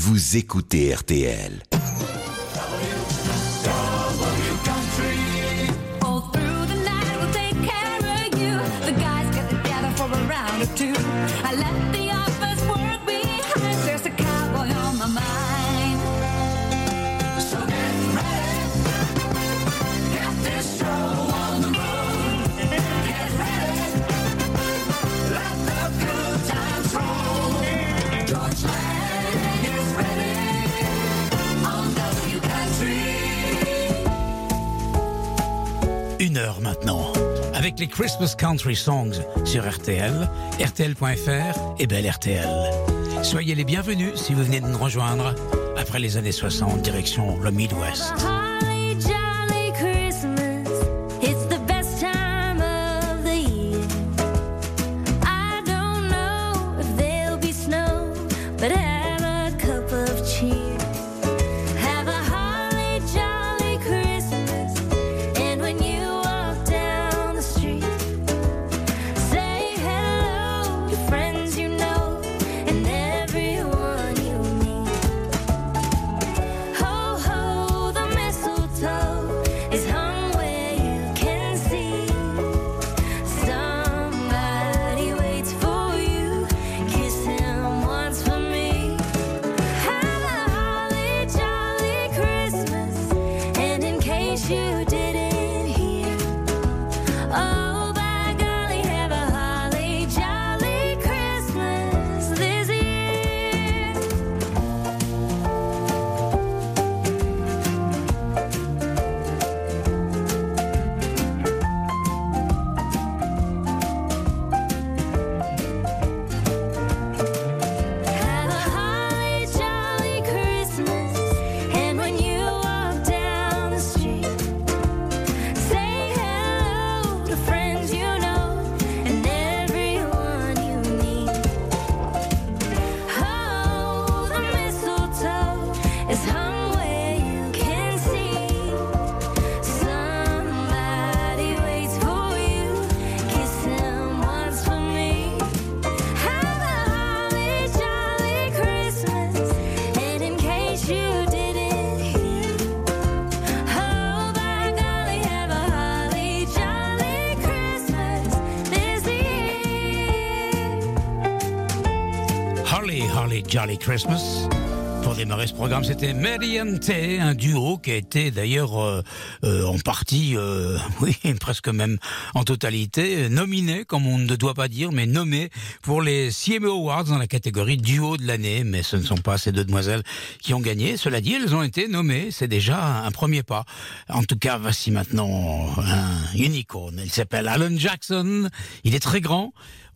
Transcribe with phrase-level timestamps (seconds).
[0.00, 1.62] vous écoutez RTL.
[10.76, 11.89] Through
[36.40, 37.12] heure maintenant,
[37.54, 40.28] avec les Christmas Country Songs sur RTL,
[40.60, 42.48] RTL.fr et Belle RTL.
[43.22, 45.34] Soyez les bienvenus si vous venez de nous rejoindre
[45.76, 48.14] après les années 60, direction le Midwest.
[163.60, 164.48] Jolly Christmas.
[165.02, 169.02] Pour démarrer ce programme, c'était Mediante, un duo qui a été d'ailleurs euh,
[169.44, 171.98] euh, en partie, euh, oui, presque même
[172.34, 175.50] en totalité, nominé, comme on ne doit pas dire, mais nommé
[175.82, 178.64] pour les CMA Awards dans la catégorie duo de l'année.
[178.64, 180.04] Mais ce ne sont pas ces deux demoiselles
[180.40, 180.96] qui ont gagné.
[180.96, 182.30] Cela dit, elles ont été nommées.
[182.30, 183.66] C'est déjà un premier pas.
[184.08, 186.98] En tout cas, voici maintenant un unicorn.
[187.04, 188.48] Il s'appelle Alan Jackson.
[188.84, 189.52] Il est très grand.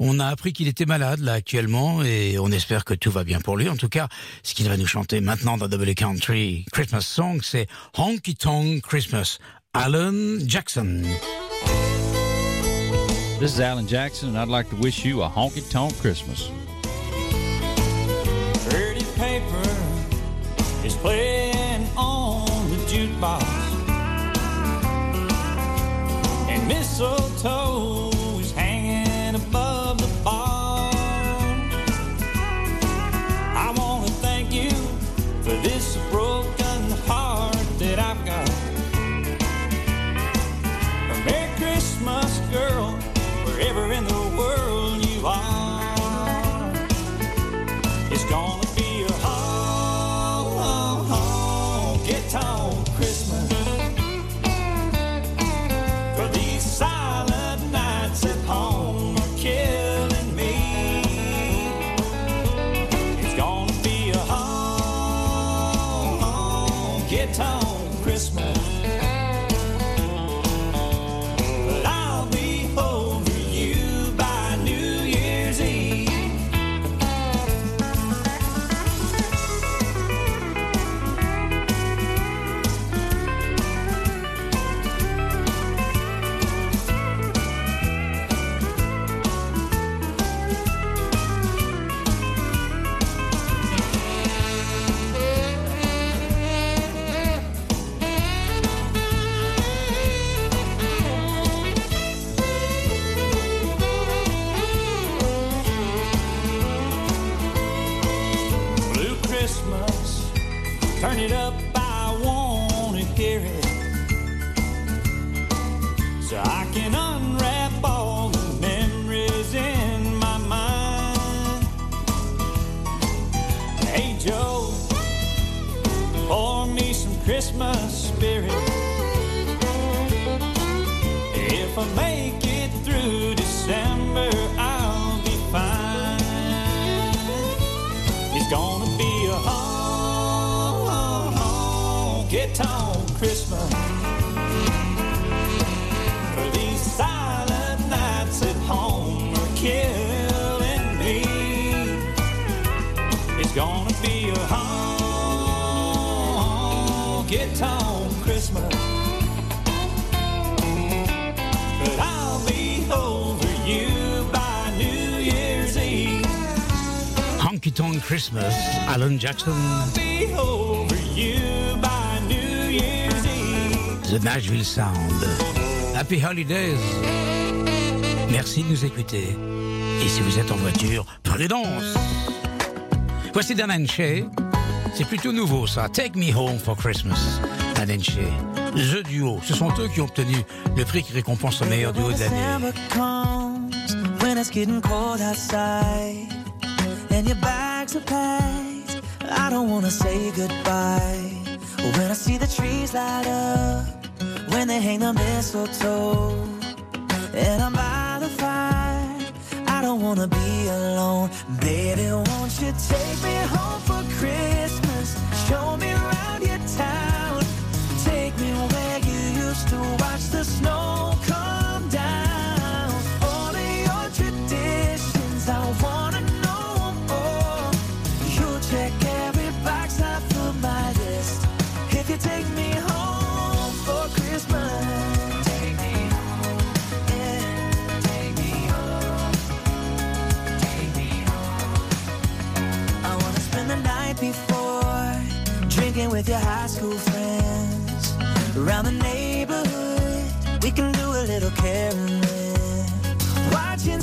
[0.07, 3.41] On a appris qu'il était malade là actuellement et on espère que tout va bien
[3.41, 3.71] pour lui.
[3.71, 4.09] En tout cas,
[4.43, 9.39] ce qu'il va nous chanter maintenant dans Double Country Christmas Song, c'est Honky Tonk Christmas.
[9.73, 11.05] Alan Jackson.
[13.41, 16.51] This is Alan Jackson, and I'd like to wish you a honky tonk Christmas.
[18.69, 19.69] Pretty paper
[20.85, 23.43] is playing on the jukebox,
[26.51, 27.74] and mistletoe
[127.89, 128.53] Spirit.
[131.35, 136.21] If I make it through December, I'll be fine.
[138.37, 139.39] It's gonna be a
[142.27, 143.04] honky tonk
[157.55, 158.75] honky tonk Christmas.
[161.81, 166.27] But I'll be over you by New Year's Eve.
[167.39, 168.55] Honky Tonk Christmas,
[168.89, 169.55] Alan Jackson,
[169.95, 174.11] Be over you by New Year's Eve.
[174.11, 175.25] The Nashville Sound.
[175.95, 176.81] Happy Holidays.
[178.31, 179.37] Merci de nous écouter.
[180.03, 181.95] Et si vous êtes en voiture, prudence.
[183.33, 184.25] Voici Dan Shay.
[184.95, 185.89] C'est plutôt nouveau ça.
[185.89, 187.41] Take Me Home for Christmas.
[187.75, 189.39] The Duo.
[189.45, 190.37] Ce sont eux qui ont obtenu
[190.77, 192.71] le prix qui récompense le meilleur duo de l'année.
[197.11, 199.01] And your bags are packed.
[199.31, 201.31] I don't wanna say goodbye.
[201.97, 203.85] When I see the trees light up,
[204.49, 206.35] when they hang the mistletoe,
[207.33, 208.74] and I'm by the fire,
[209.95, 211.31] don't wanna be alone.
[211.61, 215.17] Baby, won't you take me home for Christmas?
[215.47, 217.43] Show me around your town.
[218.05, 221.14] Take me where you used to watch the snow
[246.25, 248.17] with your high school friends
[248.57, 250.63] around the neighborhood.
[250.63, 252.23] We can do a little caroling,
[253.53, 254.01] watching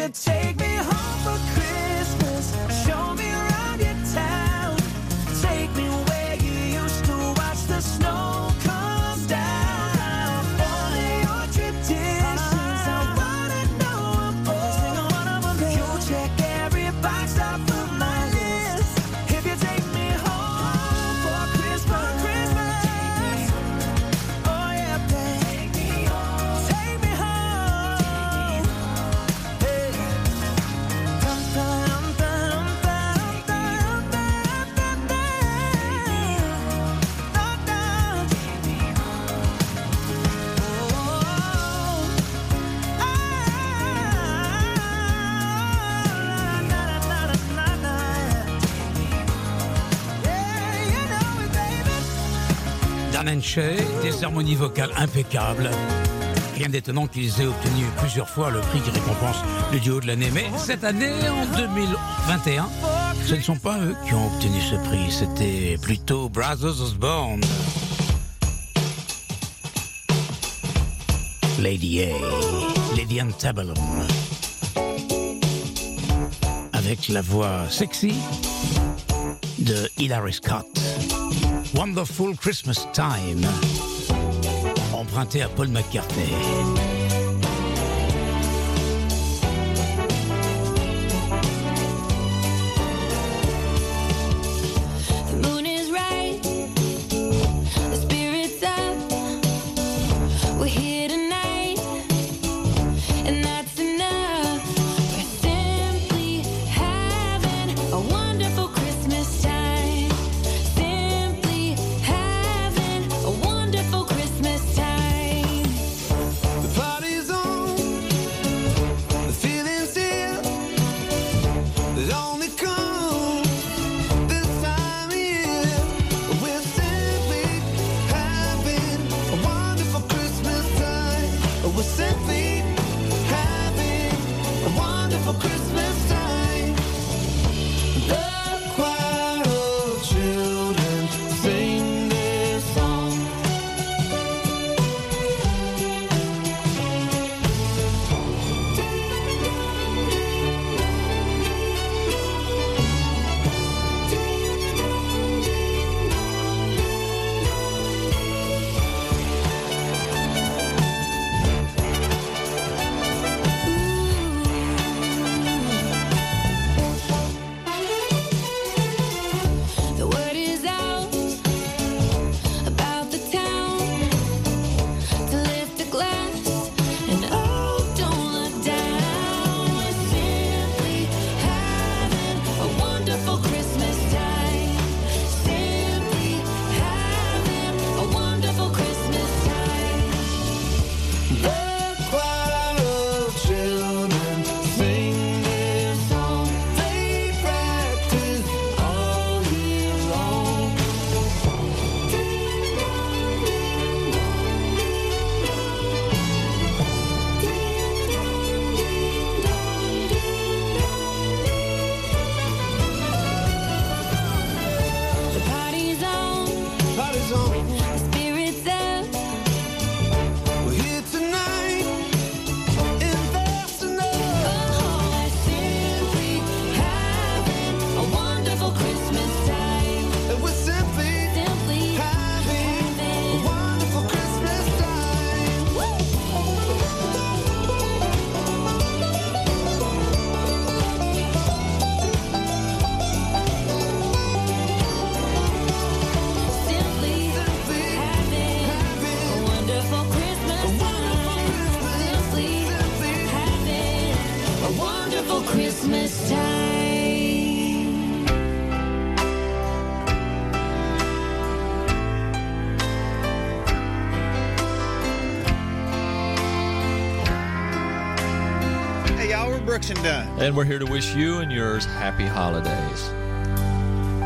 [0.00, 0.39] won't you take
[53.40, 55.70] Des harmonies vocales impeccables.
[56.56, 59.36] Rien d'étonnant qu'ils aient obtenu plusieurs fois le prix qui récompense
[59.72, 60.30] le duo de l'année.
[60.30, 62.68] Mais cette année, en 2021,
[63.26, 67.40] ce ne sont pas eux qui ont obtenu ce prix, c'était plutôt Brothers Osborne.
[71.58, 73.74] Lady A, Lady Antebellum.
[76.74, 78.12] Avec la voix sexy
[79.58, 80.79] de Hilary Scott.
[81.74, 83.46] Wonderful Christmas Time,
[84.92, 86.99] emprunté à Paul McCartney.
[135.24, 135.69] for Christmas.
[269.90, 273.08] Brooks and And we're here to wish you and yours happy holidays.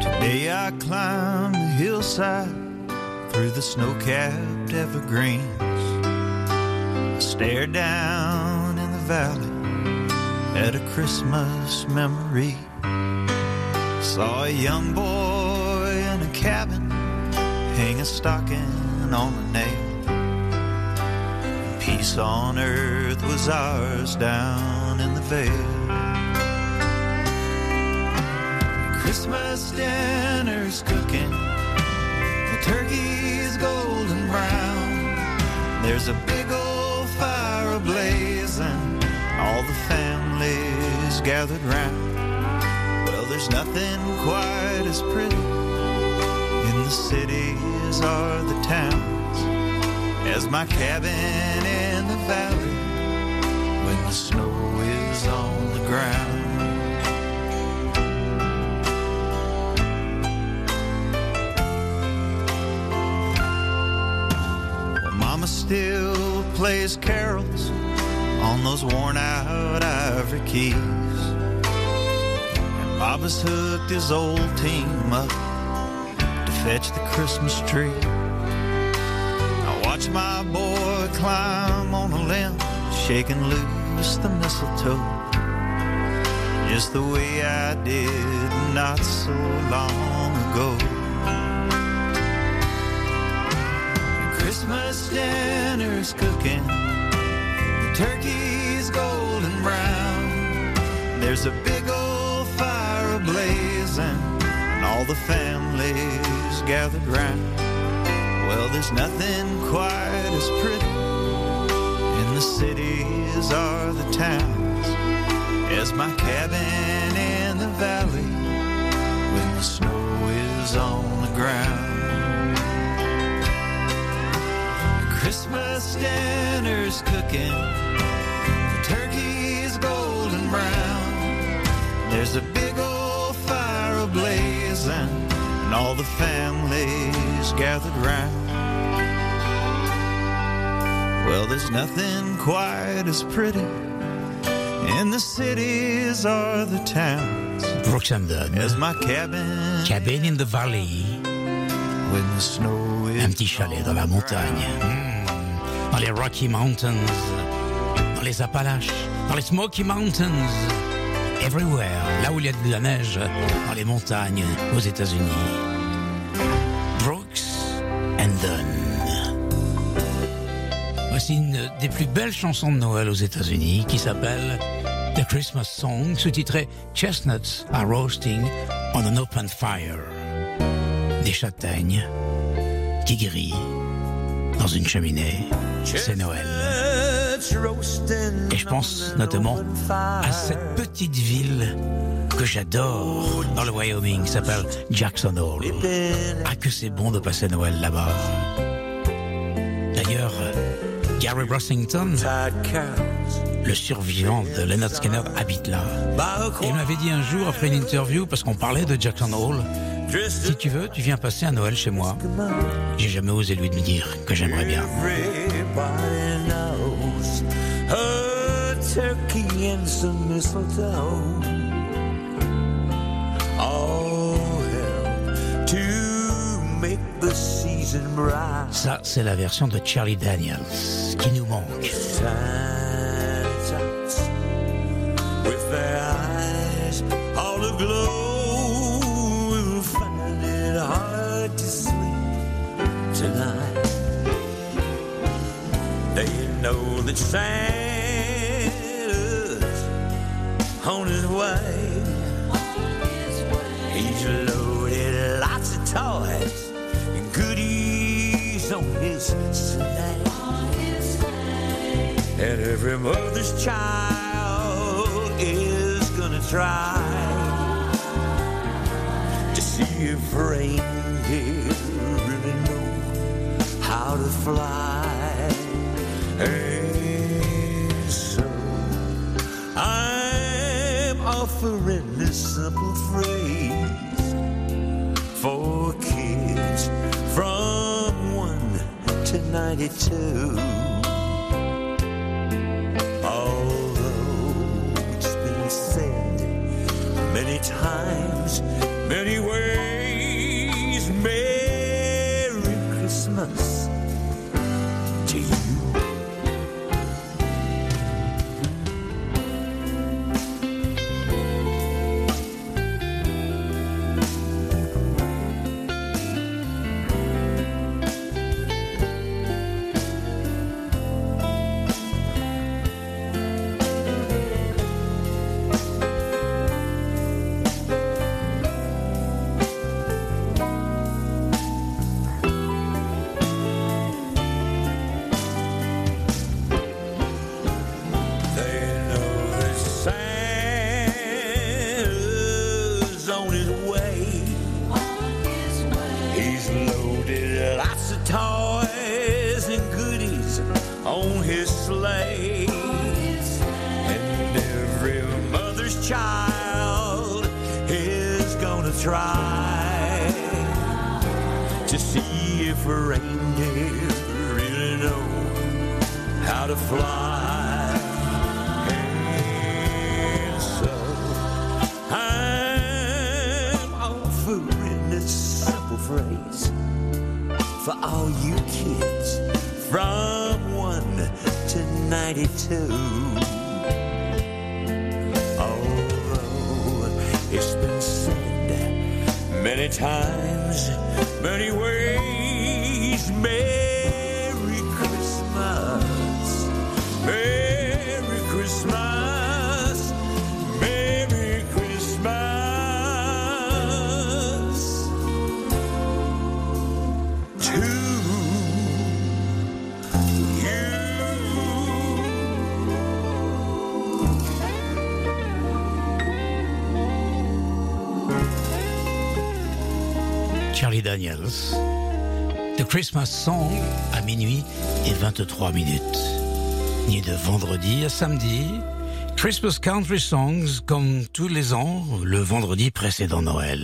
[0.03, 2.49] Today I climbed the hillside
[3.31, 5.45] through the snow-capped evergreens.
[5.61, 9.51] I Stared down in the valley
[10.59, 12.57] at a Christmas memory.
[14.03, 19.95] Saw a young boy in a cabin hang a stocking on a nail.
[21.81, 24.74] Peace on earth was ours down
[25.05, 25.67] in the vale.
[29.01, 31.31] Christmas dinner's cooking.
[32.51, 35.83] The turkey's golden brown.
[35.83, 39.05] There's a big old fire ablazing.
[39.39, 42.15] All the family's gathered round.
[43.07, 45.45] Well, there's nothing quite as pretty
[46.69, 49.39] in the cities or the towns
[50.35, 52.75] as my cabin in the valley
[53.85, 54.54] when the snow
[55.95, 56.35] ground.
[65.03, 67.71] Well, Mama still plays carols
[68.43, 70.75] on those worn out ivory keys.
[72.81, 75.29] And Baba's hooked his old team up
[76.47, 77.99] to fetch the Christmas tree.
[79.71, 82.59] I watch my boy climb on a limb,
[83.07, 85.24] shaking loose the mistletoe.
[86.75, 89.31] Just the way I did not so
[89.71, 90.77] long ago.
[94.33, 96.67] Christmas dinner's cooking.
[96.67, 101.21] The turkey's golden brown.
[101.21, 107.57] There's a big old fire ablazing, and all the families gathered round.
[108.49, 110.91] Well, there's nothing quite as pretty
[112.21, 114.74] in the cities or the towns
[115.77, 118.23] as my cabin in the valley
[119.35, 122.57] when the snow is on the ground.
[125.19, 127.55] Christmas dinner's cooking.
[128.73, 131.63] The turkey's golden brown.
[132.11, 135.09] There's a big old fire ablazing,
[135.65, 138.47] and all the families gathered round.
[141.27, 143.84] Well, there's nothing quite as pretty
[145.01, 148.55] in the cities or the towns Brooks and Dunn.
[148.59, 151.05] as my cabin Cabin in the Valley.
[152.13, 154.65] when the snow is Un petit chalet dans la montagne.
[155.93, 157.07] Dans les Rocky Mountains.
[158.17, 158.91] Dans les Appalaches.
[159.29, 160.49] Dans les Smoky Mountains.
[161.41, 162.03] Everywhere.
[162.23, 163.21] Là où il y a de la neige.
[163.69, 164.45] Dans les montagnes
[164.77, 165.74] aux États-Unis.
[171.81, 174.59] Des plus belles chansons de Noël aux États-Unis qui s'appelle
[175.17, 178.43] The Christmas Song, sous-titré Chestnuts are roasting
[178.95, 180.01] on an open fire.
[181.25, 182.07] Des châtaignes
[183.07, 183.55] qui grillent
[184.59, 185.47] dans une cheminée.
[185.85, 186.47] C'est Noël.
[188.51, 189.59] Et je pense notamment
[189.91, 191.77] à cette petite ville
[192.37, 195.67] que j'adore dans le Wyoming, qui s'appelle Jackson Hole.
[196.45, 198.09] Ah, que c'est bon de passer Noël là-bas.
[203.65, 205.83] Le survivant de Leonard Skinner, habite là.
[206.63, 209.63] Et il m'avait dit un jour, après une interview, parce qu'on parlait de Jackson Hole,
[210.29, 212.17] si tu veux, tu viens passer un Noël chez moi.
[212.99, 214.85] J'ai jamais osé lui dire que j'aimerais bien.
[228.71, 230.59] Ça, c'est la version de Charlie Daniels
[231.19, 231.65] qui nous manque.
[246.65, 248.65] Know that Santa's
[250.87, 251.84] on his way.
[259.31, 260.25] His sleigh.
[262.39, 267.01] And every mother's child is gonna try
[269.55, 271.75] to see if reindeer
[272.29, 272.87] really know
[273.81, 275.03] how to fly.
[276.39, 278.45] And so
[279.77, 284.35] I'm offering this simple phrase
[285.41, 285.74] for
[289.77, 290.94] 92.
[391.43, 393.84] many ways may
[421.05, 421.77] Daniels.
[422.79, 423.71] The Christmas Song
[424.15, 424.65] à minuit
[425.07, 426.19] et 23 minutes.
[427.09, 428.65] Ni de vendredi à samedi.
[429.37, 433.81] Christmas Country Songs comme tous les ans, le vendredi précédent Noël.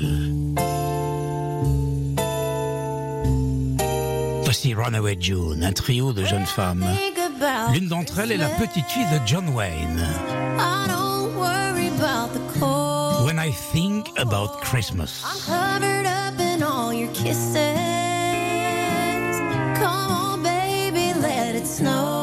[4.44, 6.86] Voici Runaway June, un trio de jeunes femmes.
[7.74, 10.06] L'une d'entre elles est la petite fille de John Wayne.
[13.24, 15.22] When I think about Christmas.
[16.60, 17.56] and all your kisses.
[19.78, 22.19] Come on, baby, let it snow.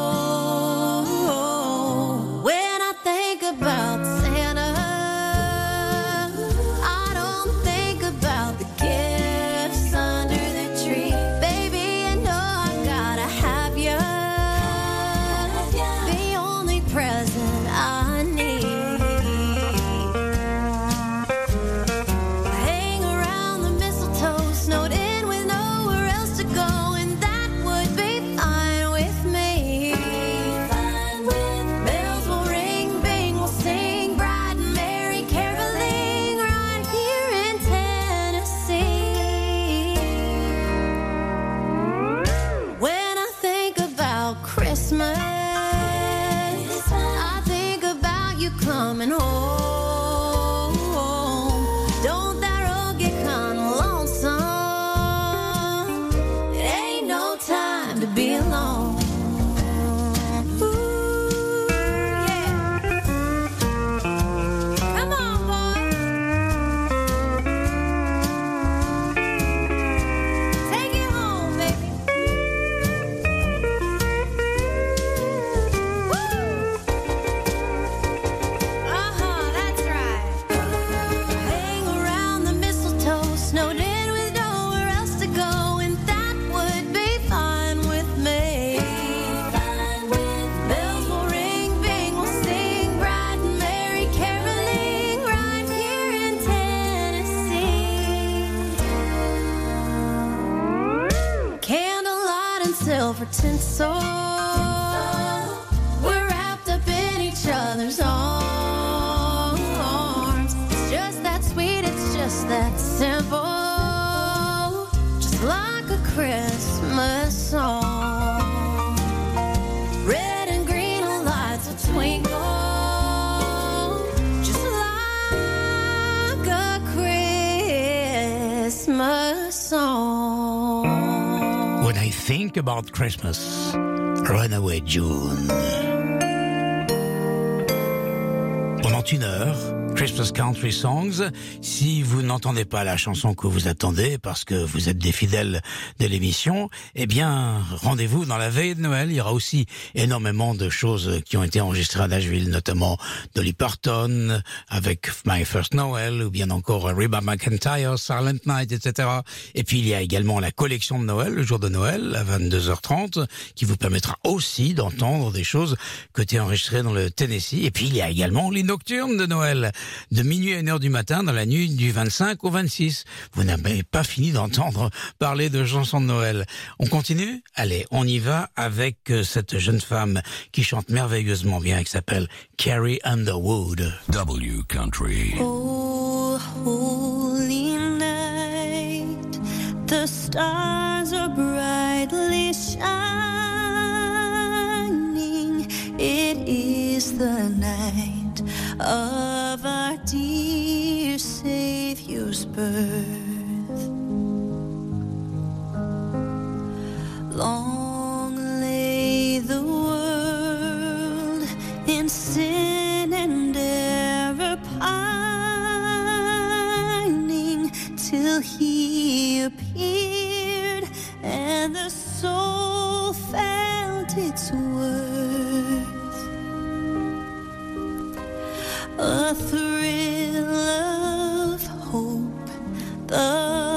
[132.68, 133.72] About Christmas,
[134.28, 135.48] Runaway June.
[138.82, 139.56] Pendant une heure,
[139.98, 141.28] Christmas Country Songs.
[141.60, 145.60] Si vous n'entendez pas la chanson que vous attendez parce que vous êtes des fidèles
[145.98, 149.10] de l'émission, eh bien, rendez-vous dans la veille de Noël.
[149.10, 152.96] Il y aura aussi énormément de choses qui ont été enregistrées à Nashville, notamment
[153.34, 159.08] Dolly Parton avec My First Noel ou bien encore Reba McIntyre, Silent Night, etc.
[159.56, 162.22] Et puis il y a également la collection de Noël, le jour de Noël à
[162.22, 165.76] 22h30, qui vous permettra aussi d'entendre des choses
[166.12, 167.64] que tu as enregistrées dans le Tennessee.
[167.64, 169.72] Et puis il y a également les nocturnes de Noël
[170.10, 173.04] de minuit à 1h du matin dans la nuit du 25 au 26.
[173.32, 176.46] Vous n'avez pas fini d'entendre parler de chansons de Noël.
[176.78, 177.42] On continue?
[177.54, 180.20] Allez, on y va avec euh, cette jeune femme
[180.52, 183.92] qui chante merveilleusement bien, qui s'appelle Carrie Underwood.
[184.10, 185.34] W Country.
[185.40, 189.40] Oh, holy night,
[189.86, 193.17] the stars are brightly shining.
[198.80, 203.88] Of our dear Savior's birth.
[207.34, 211.48] Long lay the world
[211.88, 215.18] in sin and error pining
[217.96, 220.88] till he appeared
[221.22, 224.52] and the soul felt its
[229.00, 232.50] A thrill of hope,
[233.06, 233.67] the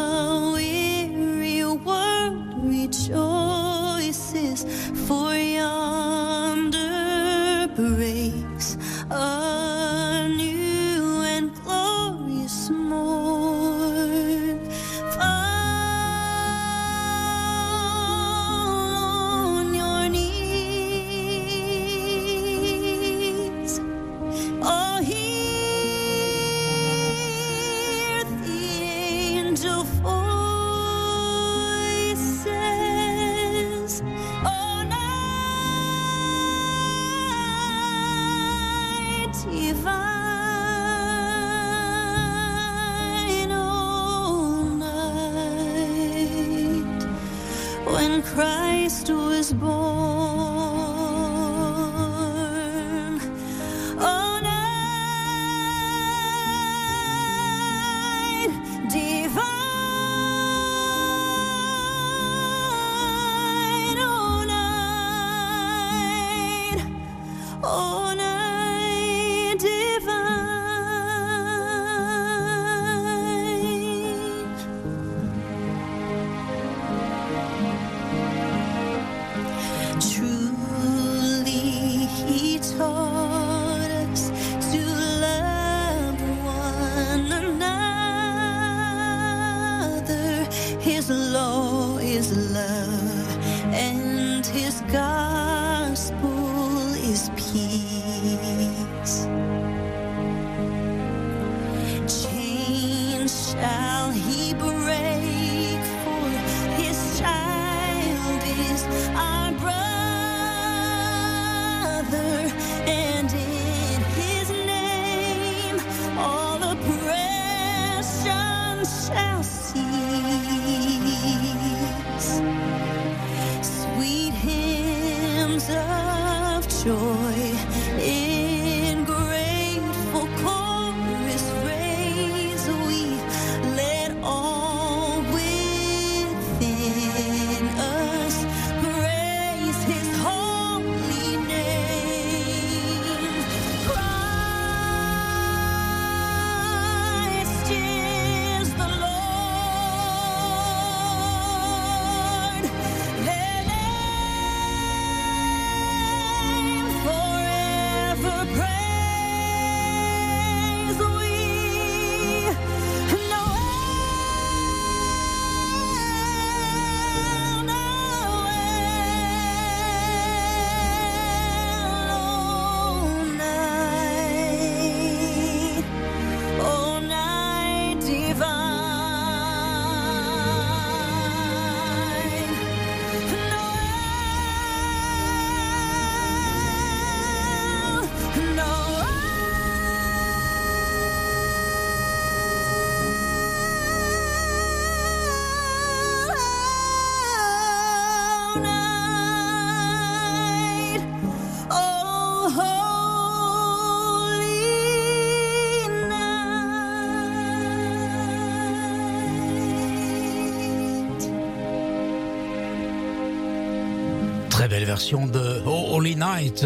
[214.91, 216.65] version de Holy Night,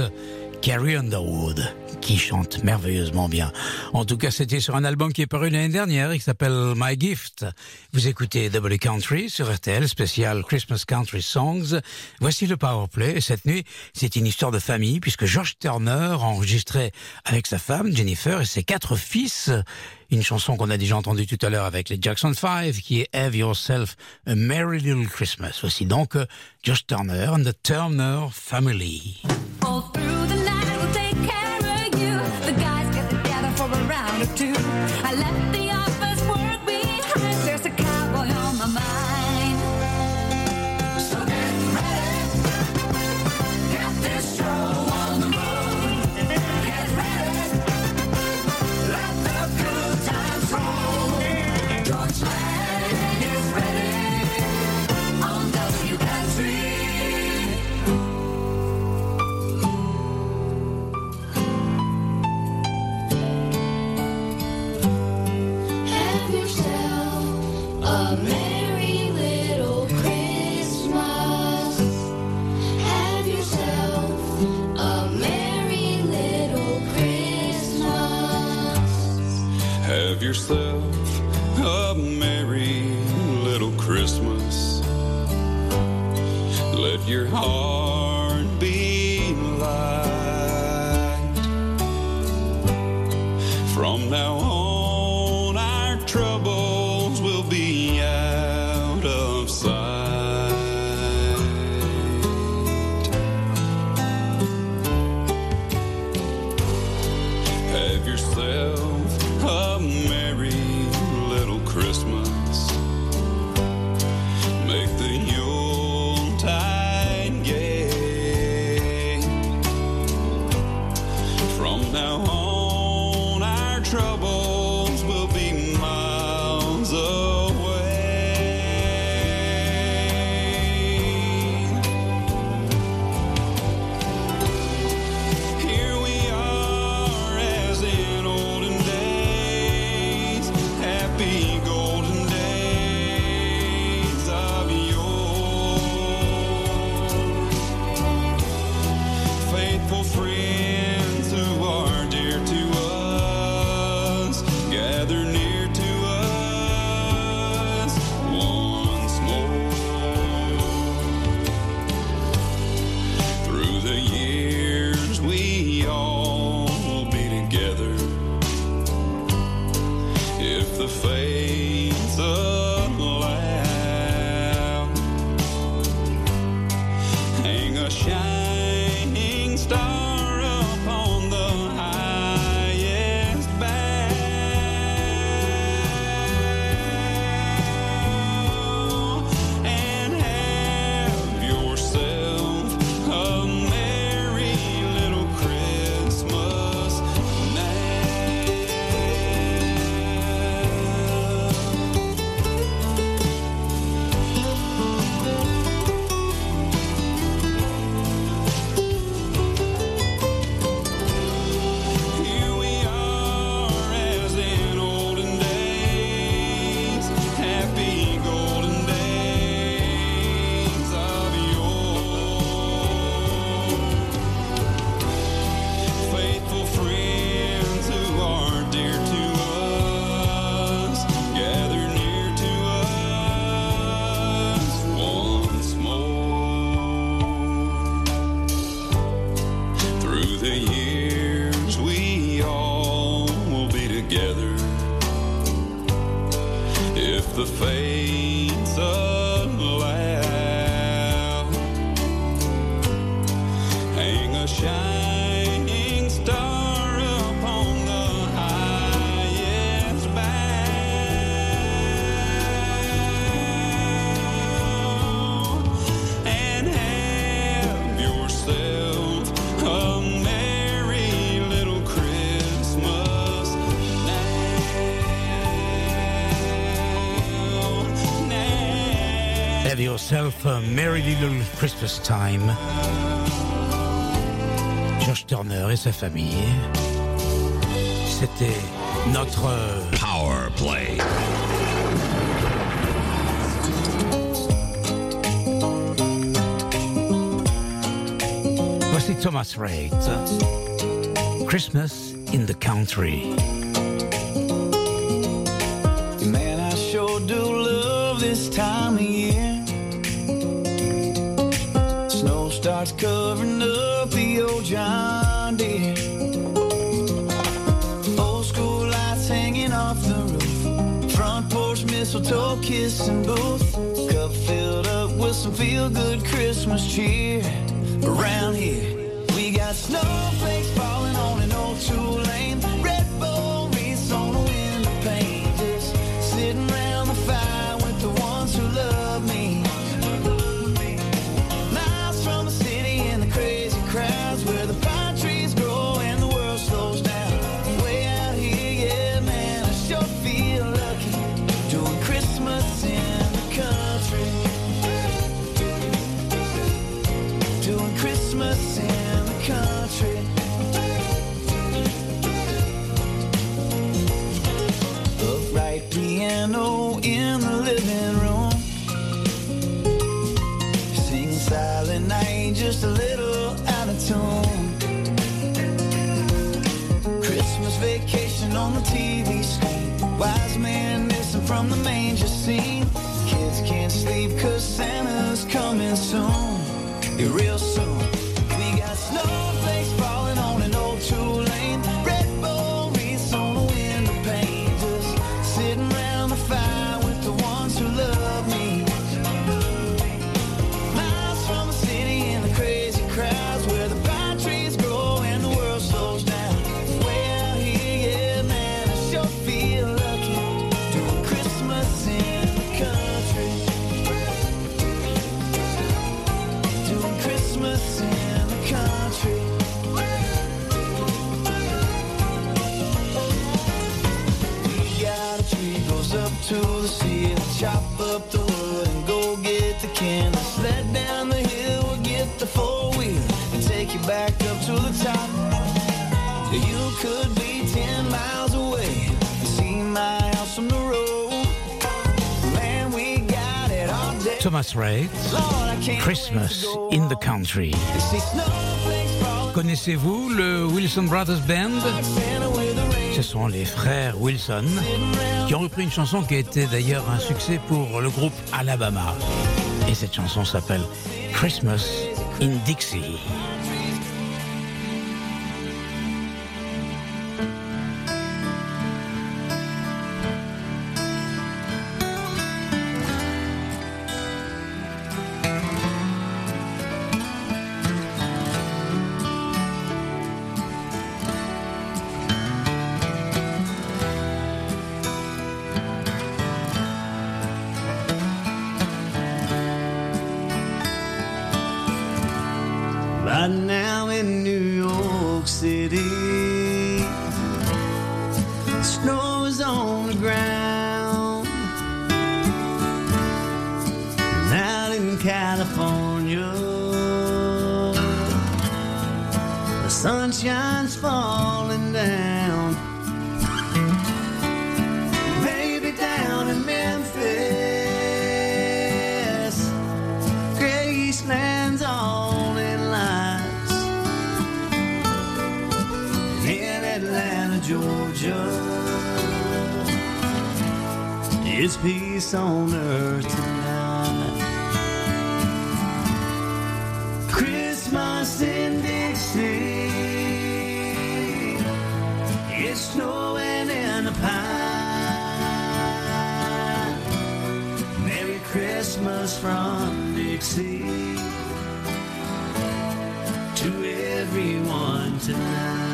[0.59, 1.61] Carrie Underwood,
[2.05, 3.51] qui chante merveilleusement bien.
[3.93, 6.99] En tout cas, c'était sur un album qui est paru l'année dernière, il s'appelle My
[6.99, 7.47] Gift.
[7.93, 11.79] Vous écoutez Double Country sur RTL, spécial Christmas Country Songs.
[12.21, 13.17] Voici le Powerplay.
[13.17, 13.63] Et cette nuit,
[13.93, 16.91] c'est une histoire de famille, puisque George Turner a enregistré
[17.23, 19.49] avec sa femme, Jennifer, et ses quatre fils,
[20.11, 23.15] une chanson qu'on a déjà entendue tout à l'heure avec les Jackson 5, qui est
[23.15, 23.95] Have Yourself
[24.27, 25.57] a Merry Little Christmas.
[25.61, 26.27] Voici donc euh,
[26.61, 29.23] Josh Turner and the Turner Family.
[80.25, 80.83] Yourself
[81.59, 82.81] a merry
[83.43, 84.81] little Christmas.
[86.73, 87.84] Let your heart
[121.95, 122.44] now on,
[280.47, 282.55] A Merry Little Christmas Time.
[284.99, 286.37] Josh Turner et sa famille.
[288.07, 288.61] C'était
[289.11, 290.97] notre euh, Power Play.
[298.91, 299.93] Voici Thomas Reid.
[301.47, 303.35] Christmas in the Country.
[322.95, 327.41] medicine booth, cup filled up with some feel good Christmas cheer.
[328.03, 332.24] Around here, we got snowflakes falling on an old tulip.
[444.45, 445.09] Thomas Ray,
[446.01, 447.71] Christmas in the Country.
[449.55, 451.81] Connaissez-vous le Wilson Brothers Band?
[453.15, 454.65] Ce sont les frères Wilson
[455.47, 459.15] qui ont repris une chanson qui a été d'ailleurs un succès pour le groupe Alabama.
[459.89, 460.83] Et cette chanson s'appelle
[461.33, 461.83] Christmas
[462.39, 463.17] in Dixie.
[549.05, 550.79] Christmas from Dixie
[553.55, 555.84] to everyone tonight.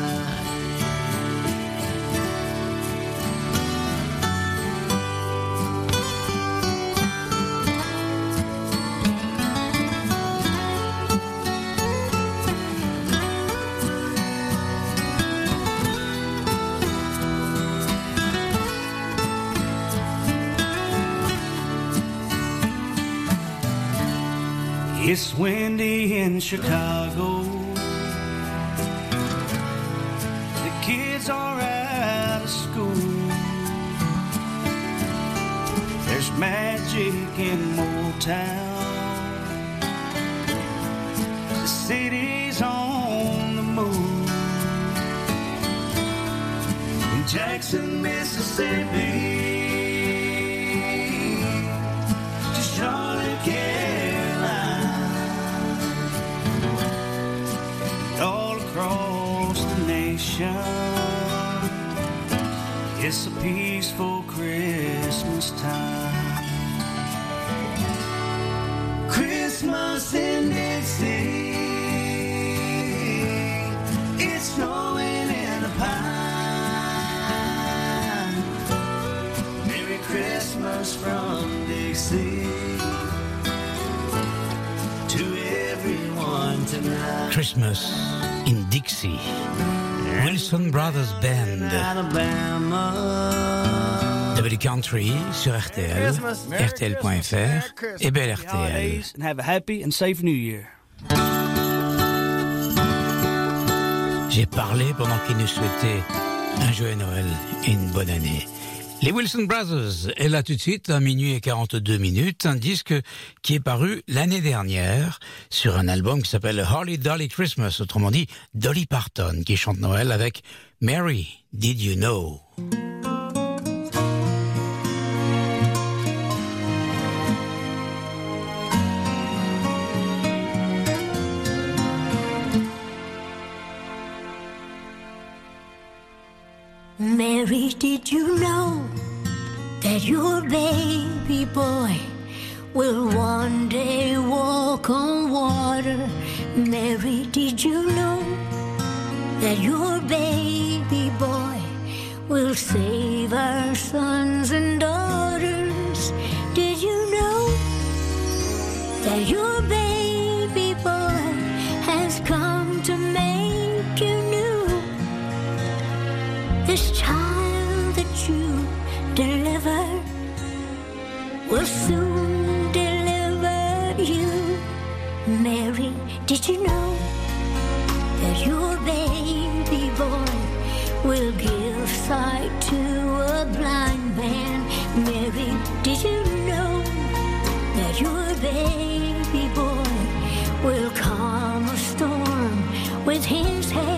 [25.12, 27.42] It's windy in Chicago.
[30.64, 32.94] The kids are out of school.
[36.06, 38.70] There's magic in Motown.
[41.60, 44.30] The city's on the move.
[47.12, 48.91] In Jackson, Mississippi.
[63.82, 66.44] Peaceful Christmas time.
[69.08, 71.56] Christmas in Dixie.
[74.22, 76.04] It's snowing in a pine.
[79.66, 82.46] Merry Christmas from Dixie
[85.08, 85.24] to
[85.72, 87.32] everyone tonight.
[87.32, 87.90] Christmas
[88.46, 89.81] in Dixie.
[90.24, 91.70] Wilson Brothers Band.
[94.36, 96.12] W Country sur RTL,
[96.50, 98.48] RTL.fr et belle RTL.
[98.48, 100.68] holidays and have a happy and safe new year.
[104.30, 106.02] J'ai parlé pendant qu'ils nous souhaitaient
[106.60, 107.26] un joyeux Noël
[107.66, 108.46] et une bonne année.
[109.02, 112.94] Les Wilson Brothers, et là tout de suite, à minuit et 42 minutes, un disque
[113.42, 115.18] qui est paru l'année dernière
[115.50, 120.12] sur un album qui s'appelle Holly Dolly Christmas, autrement dit Dolly Parton, qui chante Noël
[120.12, 120.44] avec
[120.80, 122.40] Mary, Did You Know?
[137.00, 138.81] Mary, did you know
[139.92, 141.94] that your baby boy
[142.72, 146.08] will one day walk on water?
[146.56, 148.24] Mary, did you know
[149.40, 151.60] that your baby boy
[152.26, 156.10] will save our sons and daughters?
[156.54, 157.40] Did you know
[159.04, 159.91] that your baby
[171.52, 174.58] will soon deliver you.
[175.26, 175.92] Mary,
[176.24, 176.96] did you know
[178.22, 180.32] that your baby boy
[181.06, 182.80] will give sight to
[183.36, 184.60] a blind man?
[185.04, 186.72] Mary, did you know
[187.76, 189.92] that your baby boy
[190.64, 193.91] will calm a storm with his hand?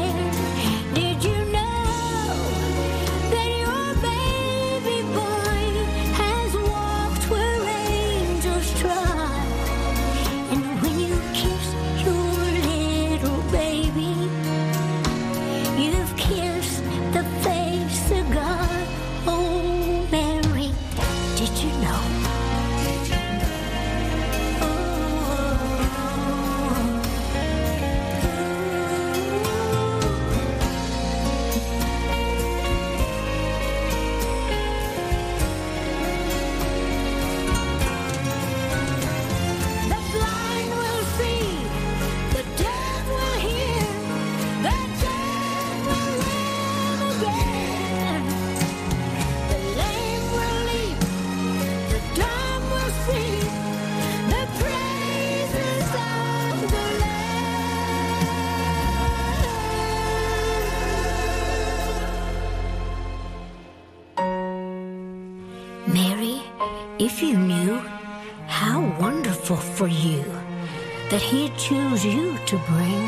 [72.55, 73.05] To bring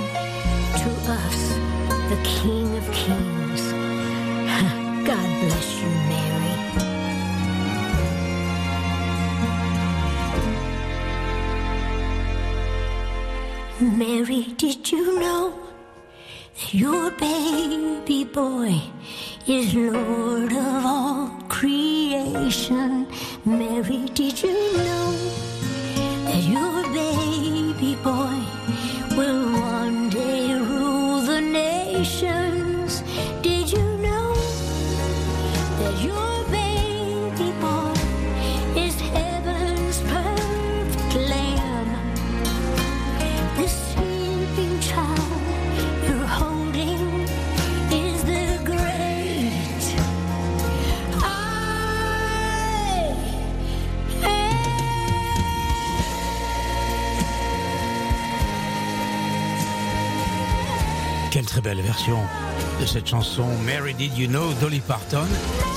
[0.82, 1.40] to us
[2.10, 3.62] the King of Kings.
[5.06, 6.56] God bless you, Mary.
[13.96, 15.54] Mary, did you know
[16.56, 18.80] that your baby boy
[19.46, 23.06] is Lord of all creation?
[23.44, 24.85] Mary, did you know
[62.80, 65.26] de cette chanson Mary Did You Know Dolly Parton.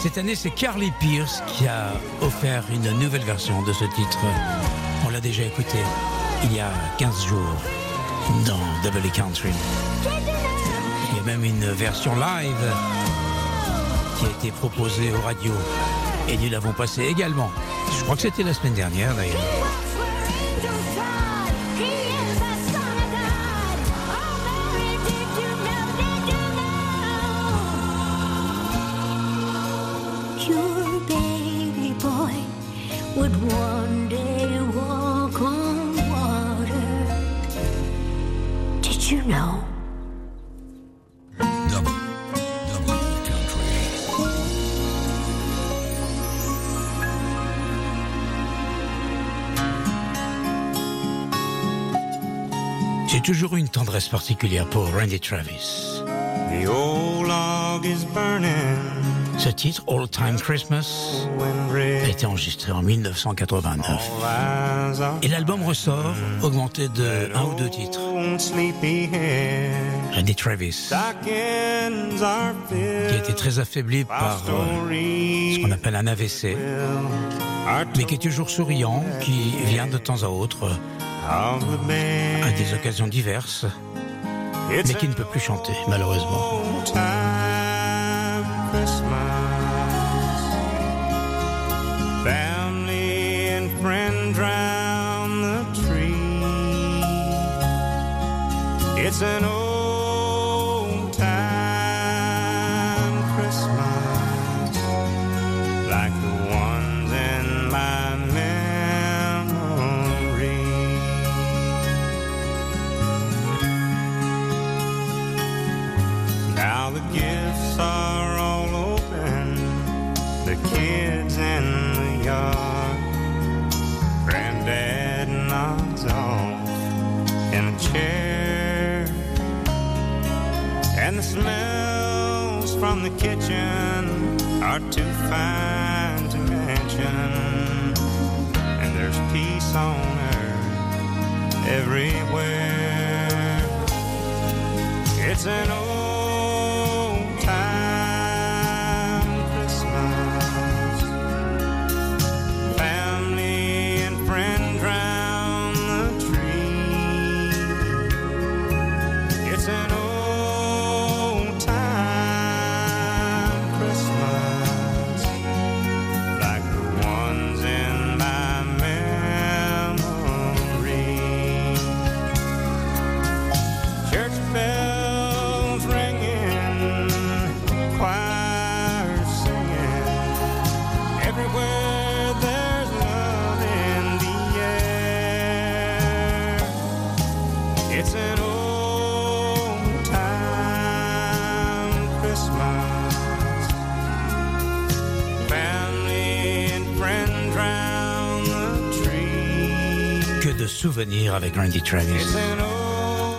[0.03, 4.19] Cette année, c'est Carly Pierce qui a offert une nouvelle version de ce titre.
[5.05, 5.77] On l'a déjà écouté
[6.43, 7.55] il y a 15 jours
[8.45, 9.51] dans Double Country.
[11.11, 12.73] Il y a même une version live
[14.19, 15.53] qui a été proposé aux radios.
[16.27, 17.49] Et nous l'avons passé également.
[17.97, 19.68] Je crois que c'était la semaine dernière d'ailleurs.
[53.79, 56.03] Tendresse particulière pour Randy Travis.
[56.51, 58.75] The old log is burning.
[59.37, 61.25] Ce titre, All Time Christmas,
[62.03, 63.87] a été enregistré en 1989.
[63.87, 66.13] Eyes are Et l'album ressort
[66.43, 68.01] augmenté de un ou deux titres.
[70.13, 70.93] Randy Travis, qui
[72.75, 76.57] a été très affaibli par euh, ce qu'on appelle un AVC,
[77.95, 80.69] mais qui est toujours souriant, qui vient de temps à autre.
[81.29, 83.65] À des occasions diverses,
[84.69, 86.55] mais qui ne peut plus chanter, malheureusement.
[86.55, 89.09] Old time Christmas.
[92.23, 96.15] Family and friends round the tree.
[98.97, 99.43] It's an
[145.51, 145.78] It's
[200.99, 202.25] Avec Randy Travis.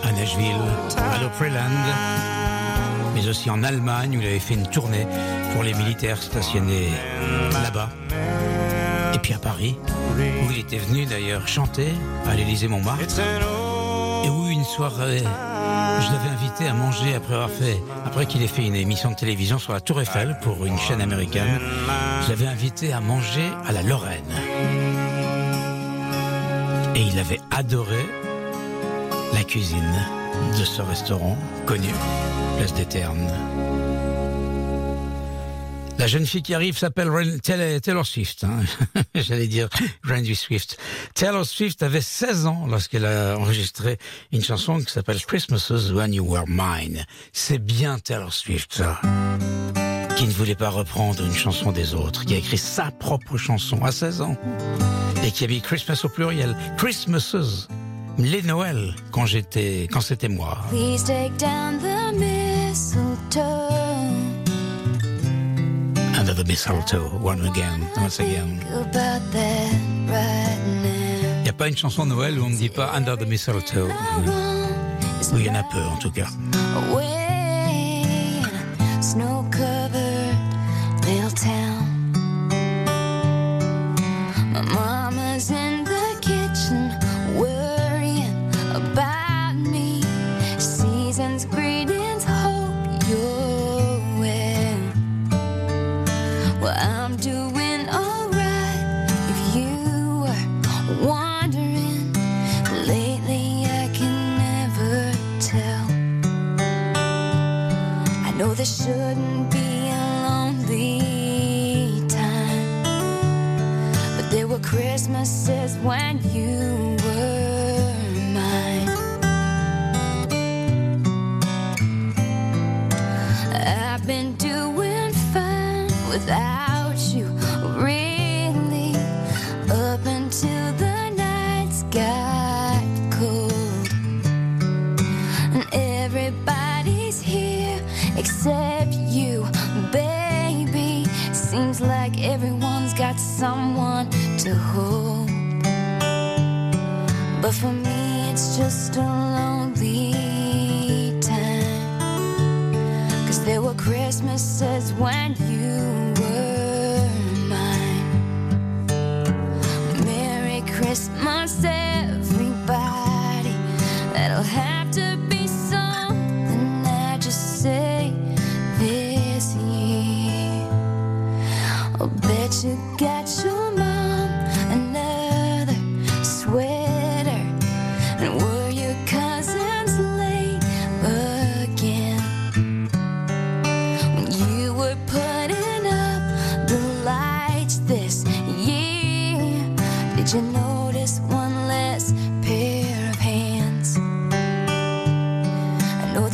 [0.03, 0.55] À Nashville,
[0.97, 1.59] à l'Opryland,
[3.13, 5.05] mais aussi en Allemagne où il avait fait une tournée
[5.53, 6.89] pour les militaires stationnés
[7.61, 7.89] là-bas.
[9.13, 9.77] Et puis à Paris,
[10.17, 11.89] où il était venu d'ailleurs chanter
[12.27, 13.03] à l'Élysée Montmartre.
[14.25, 18.47] Et où une soirée, je l'avais invité à manger après avoir fait, après qu'il ait
[18.47, 21.59] fait une émission de télévision sur la Tour Eiffel pour une chaîne américaine.
[22.23, 24.23] Je l'avais invité à manger à la Lorraine.
[26.93, 28.03] Et il avait adoré
[29.33, 29.93] la cuisine
[30.57, 31.37] de ce restaurant
[31.67, 31.93] connu,
[32.57, 33.31] Place des Ternes.
[35.99, 37.11] La jeune fille qui arrive s'appelle
[37.43, 38.45] Taylor Swift.
[38.45, 38.63] hein.
[39.15, 39.69] J'allais dire
[40.03, 40.79] Randy Swift.
[41.13, 43.99] Taylor Swift avait 16 ans lorsqu'elle a enregistré
[44.31, 47.05] une chanson qui s'appelle Christmases When You Were Mine.
[47.31, 48.99] C'est bien Taylor Swift, ça.
[50.17, 53.85] Qui ne voulait pas reprendre une chanson des autres, qui a écrit sa propre chanson
[53.85, 54.35] à 16 ans.
[55.23, 56.55] Et qui a mis Christmas au pluriel.
[56.77, 57.67] Christmases.
[58.17, 60.57] Les Noëls, quand j'étais, quand c'était moi.
[60.69, 63.41] Please take down the mistletoe.
[66.19, 68.59] Under the mistletoe, one again, once again.
[71.37, 73.87] Il n'y a pas une chanson Noël où on ne dit pas Under the Mistletoe.
[75.33, 76.27] Oui, il y en a peu en tout cas.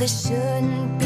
[0.08, 0.97] Shouldn't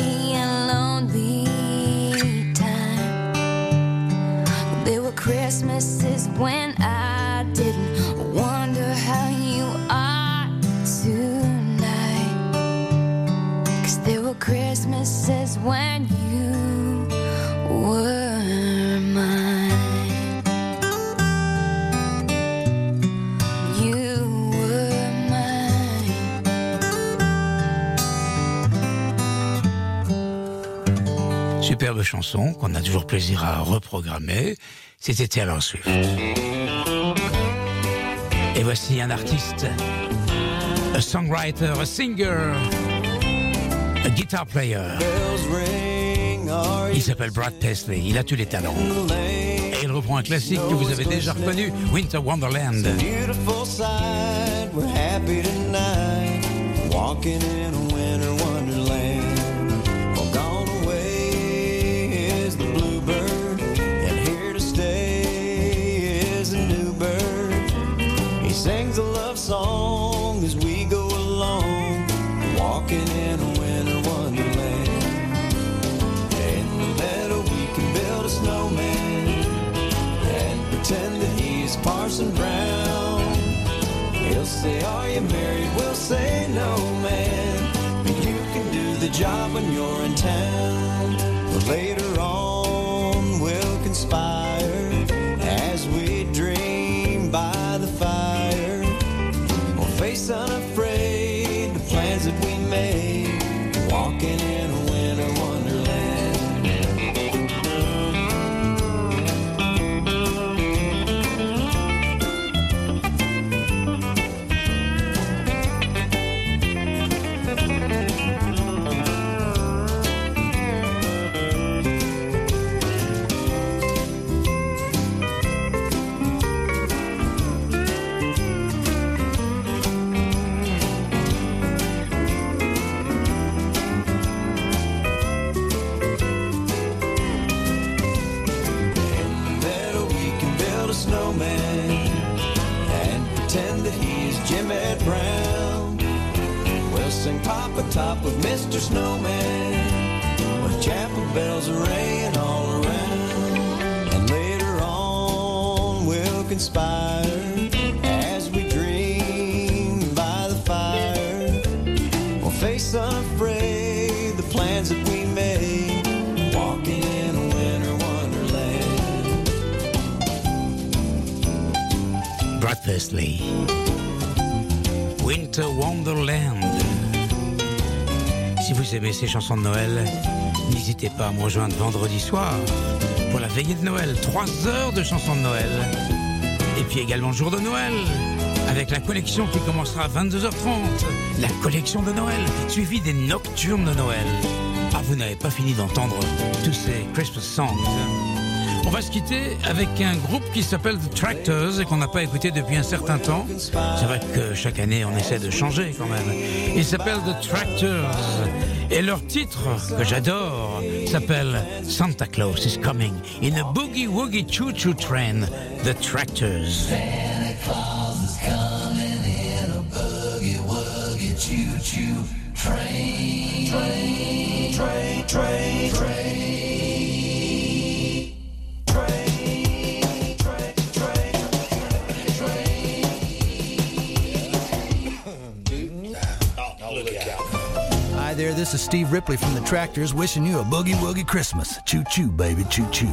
[32.11, 34.57] Qu'on a toujours plaisir à reprogrammer.
[34.99, 35.87] C'était Taylor Swift.
[38.55, 39.65] Et voici un artiste,
[40.93, 42.51] a songwriter, a singer,
[44.03, 44.97] a guitar player.
[46.93, 48.75] Il s'appelle Brad Paisley, il a tous les talents.
[49.09, 52.85] Et il reprend un classique que vous avez déjà reconnu, Winter Wonderland.
[82.21, 83.33] He's Brown.
[84.13, 85.69] He'll say, Are you married?
[85.75, 88.03] We'll say, No, man.
[88.03, 91.17] But you can do the job when you're in town.
[91.53, 95.05] But later on, we'll conspire
[95.41, 98.81] as we dream by the fire.
[99.77, 103.10] We'll face unafraid the plans that we made,
[179.21, 180.03] ces chansons de Noël,
[180.71, 182.55] n'hésitez pas à me rejoindre vendredi soir
[183.29, 184.15] pour la veillée de Noël.
[184.19, 185.69] Trois heures de chansons de Noël.
[186.79, 187.93] Et puis également le jour de Noël,
[188.67, 190.49] avec la collection qui commencera à 22h30.
[191.39, 194.25] La collection de Noël, suivie des nocturnes de Noël.
[194.95, 196.19] Ah, vous n'avez pas fini d'entendre
[196.65, 197.77] tous ces Christmas songs.
[198.87, 202.23] On va se quitter avec un groupe qui s'appelle The Tractors et qu'on n'a pas
[202.23, 203.45] écouté depuis un certain temps.
[203.59, 206.35] C'est vrai que chaque année on essaie de changer quand même.
[206.75, 208.17] Ils s'appellent The Tractors
[208.91, 214.73] Et leur titre, que j'adore, s'appelle Santa Claus is Coming in a Boogie Woogie Choo
[214.73, 215.47] Choo Train,
[215.85, 216.89] The Tractors.
[216.89, 222.23] Santa Claus is coming in a boogie woogie choo choo
[222.53, 223.67] train.
[223.69, 225.91] Train, train, train, train.
[225.93, 226.80] train.
[238.61, 241.81] This is Steve Ripley from the Tractors wishing you a boogie woogie Christmas.
[241.83, 243.11] Choo choo, baby, choo choo.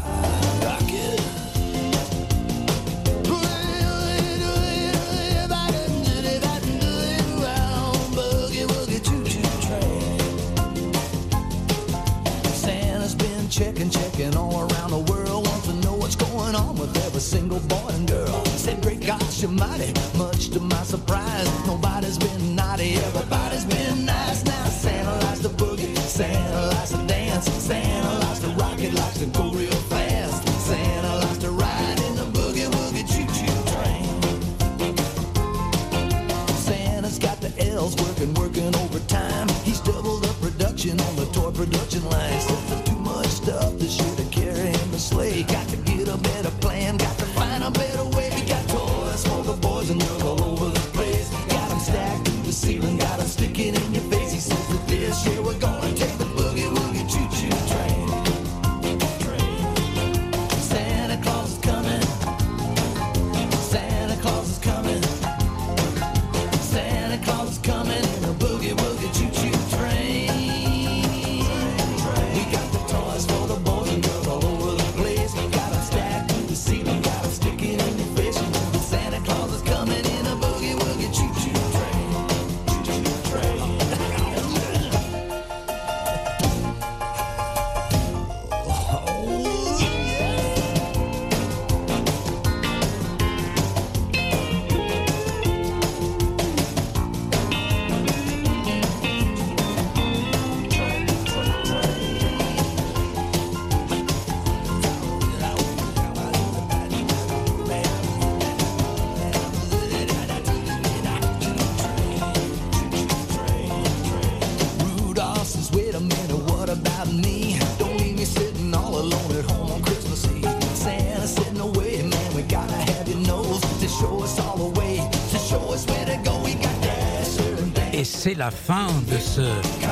[128.39, 129.41] La fin de ce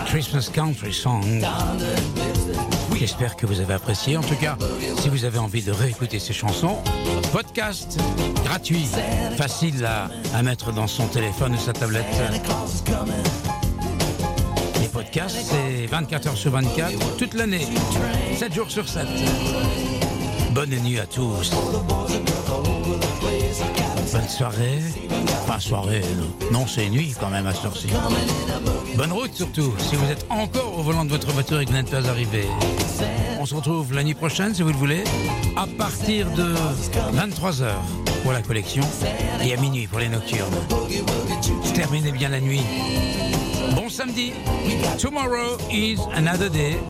[0.07, 1.45] Christmas Country Song.
[2.97, 4.17] J'espère que vous avez apprécié.
[4.17, 4.57] En tout cas,
[5.01, 6.79] si vous avez envie de réécouter ces chansons,
[7.33, 7.99] podcast
[8.45, 8.87] gratuit,
[9.37, 12.07] facile à, à mettre dans son téléphone ou sa tablette.
[14.81, 17.67] Les podcasts, c'est 24 heures sur 24, toute l'année,
[18.39, 19.07] 7 jours sur 7.
[20.53, 21.51] Bonne nuit à tous.
[24.13, 24.79] Bonne soirée.
[25.43, 26.03] Enfin, soirée,
[26.53, 27.89] non, c'est nuit quand même à ce heure-ci.
[28.97, 31.77] Bonne route surtout, si vous êtes encore au volant de votre voiture et que vous
[31.77, 32.47] n'êtes pas arrivé.
[33.39, 35.05] On se retrouve la nuit prochaine, si vous le voulez,
[35.57, 36.55] à partir de
[37.15, 37.67] 23h
[38.23, 38.83] pour la collection
[39.45, 40.57] et à minuit pour les nocturnes.
[41.75, 42.63] Terminez bien la nuit.
[43.75, 44.33] Bon samedi.
[44.99, 46.77] Tomorrow is another day.